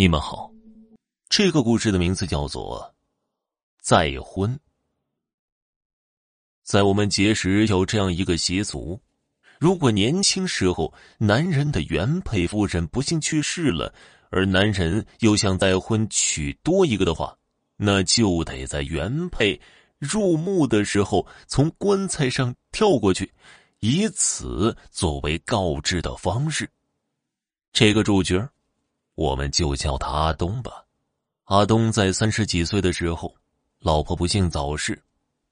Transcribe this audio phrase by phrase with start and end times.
[0.00, 0.52] 你们好，
[1.28, 2.94] 这个故事的名字叫做
[3.82, 4.54] 《再婚》。
[6.62, 9.00] 在我们结识有这样一个习俗：
[9.58, 13.92] 如果年轻时候男人的原配夫人不幸去世了，
[14.30, 17.36] 而男人又想再婚娶多一个的话，
[17.76, 19.60] 那就得在原配
[19.98, 23.34] 入墓的时候从棺材上跳过去，
[23.80, 26.70] 以此作为告知的方式。
[27.72, 28.48] 这个主角。
[29.18, 30.84] 我们就叫他阿东吧。
[31.46, 33.34] 阿东在三十几岁的时候，
[33.80, 35.02] 老婆不幸早逝，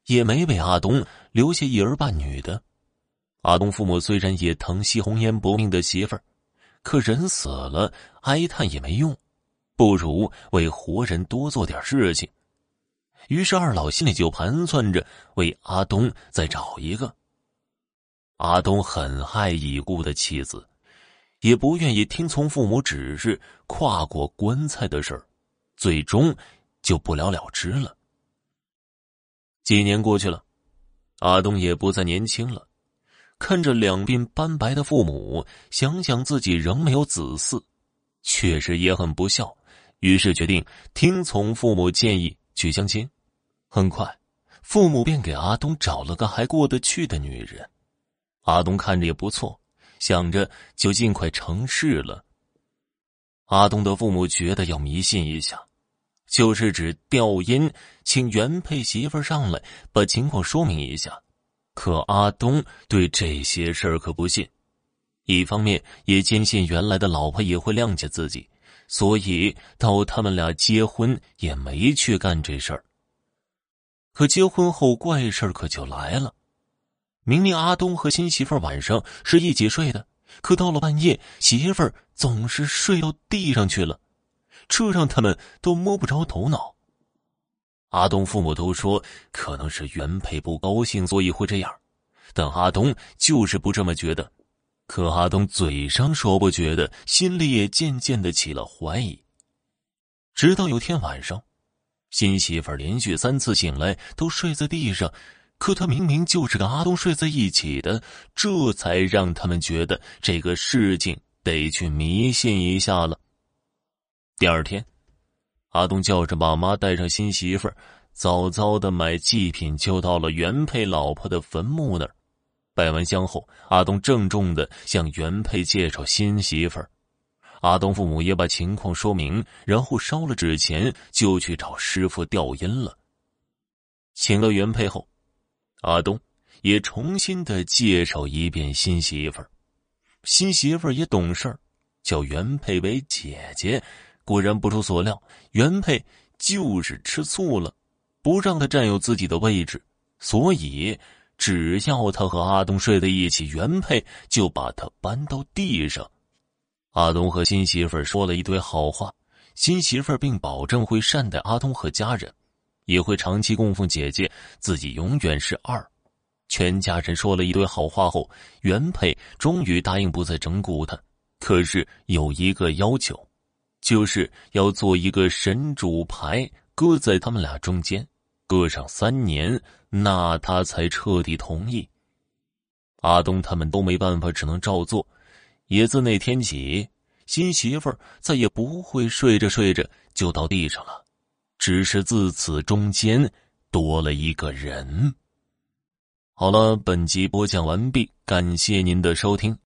[0.07, 2.63] 也没为阿东留下一儿半女的。
[3.43, 6.23] 阿东父母虽然也疼惜红颜薄命的媳妇儿，
[6.83, 9.17] 可人死了哀叹也没用，
[9.75, 12.29] 不如为活人多做点事情。
[13.27, 15.05] 于是二老心里就盘算着
[15.35, 17.13] 为阿东再找一个。
[18.37, 20.65] 阿东很爱已故的妻子。
[21.41, 25.27] 也不愿意听从父母指示跨过棺材的事儿，
[25.77, 26.35] 最终
[26.83, 27.97] 就不了了之了。
[29.63, 30.45] 几年过去了，
[31.19, 32.69] 阿东也不再年轻了，
[33.39, 37.63] 看着两鬓斑白的父母，想想自己仍没有子嗣，
[38.23, 39.57] 确实也很不孝。
[40.01, 40.65] 于是决定
[40.95, 43.09] 听从父母建议去相亲。
[43.67, 44.19] 很快，
[44.63, 47.69] 父母便给阿东找了个还过得去的女人。
[48.43, 49.59] 阿东看着也不错。
[49.99, 52.25] 想着就尽快成事了。
[53.47, 55.61] 阿东的父母觉得要迷信一下，
[56.27, 57.71] 就是指调音，
[58.03, 61.23] 请原配媳妇上来把情况说明一下。
[61.75, 64.49] 可阿东对这些事儿可不信，
[65.27, 68.49] 一方面也坚信原来的老婆也会谅解自己，
[68.89, 72.83] 所以到他们俩结婚也没去干这事儿。
[74.13, 76.35] 可结婚后怪事儿可就来了。
[77.29, 80.07] 明明阿东和新媳妇晚上是一起睡的，
[80.43, 83.99] 可到了半夜，媳妇儿总是睡到地上去了，
[84.69, 86.77] 这让他们都摸不着头脑。
[87.89, 91.75] 阿东父母都说可能是原配不高兴，所以会这样，
[92.33, 94.31] 但阿东就是不这么觉得。
[94.87, 99.21] 可阿东嘴上说不觉得，心里也渐渐的起了怀疑。
[100.33, 101.43] 直到有天晚上，
[102.11, 105.13] 新媳妇连续三次醒来都睡在地上。
[105.59, 108.03] 可他明明就是跟阿东睡在一起的，
[108.35, 113.19] 这才让他们觉得这个事情得去迷信一下了。
[114.37, 114.85] 第二天，
[115.71, 117.77] 阿东叫着爸妈带上新媳妇儿，
[118.13, 122.15] 早早的买祭品，就到了原配老婆的坟墓那儿。
[122.75, 126.91] 拜完香后，阿东郑重的向原配介绍新媳妇儿。
[127.63, 132.99] 阿东父母也把情况说明，然后烧了纸钱，就去找师傅调音了。
[134.13, 135.09] 请了原配后。
[135.83, 136.19] 阿东
[136.63, 139.51] 也重新的介绍一遍新媳妇儿，
[140.25, 141.59] 新媳妇儿也懂事儿，
[142.03, 143.83] 叫原配为姐姐。
[144.25, 145.23] 果然不出所料，
[145.53, 146.05] 原配
[146.39, 147.73] 就是吃醋了，
[148.23, 149.81] 不让他占有自己的位置，
[150.19, 150.99] 所以
[151.39, 156.11] 只要他和阿东睡在一起，原配就把他搬到地上。
[156.91, 159.15] 阿东和新媳妇儿说了一堆好话，
[159.55, 162.35] 新媳妇儿并保证会善待阿东和家人。
[162.87, 165.87] 也会长期供奉姐姐，自己永远是二。
[166.49, 168.29] 全家人说了一堆好话后，
[168.63, 170.99] 原配终于答应不再整蛊他。
[171.39, 173.29] 可是有一个要求，
[173.81, 178.07] 就是要做一个神主牌，搁在他们俩中间，
[178.47, 179.61] 搁上三年，
[179.91, 181.87] 那他才彻底同意。
[183.03, 185.07] 阿东他们都没办法，只能照做。
[185.67, 186.89] 也自那天起，
[187.27, 191.05] 新媳妇再也不会睡着睡着就到地上了。
[191.59, 193.33] 只是自此中间
[193.71, 195.15] 多了一个人。
[196.35, 199.57] 好了，本集播讲完毕，感谢您的收听。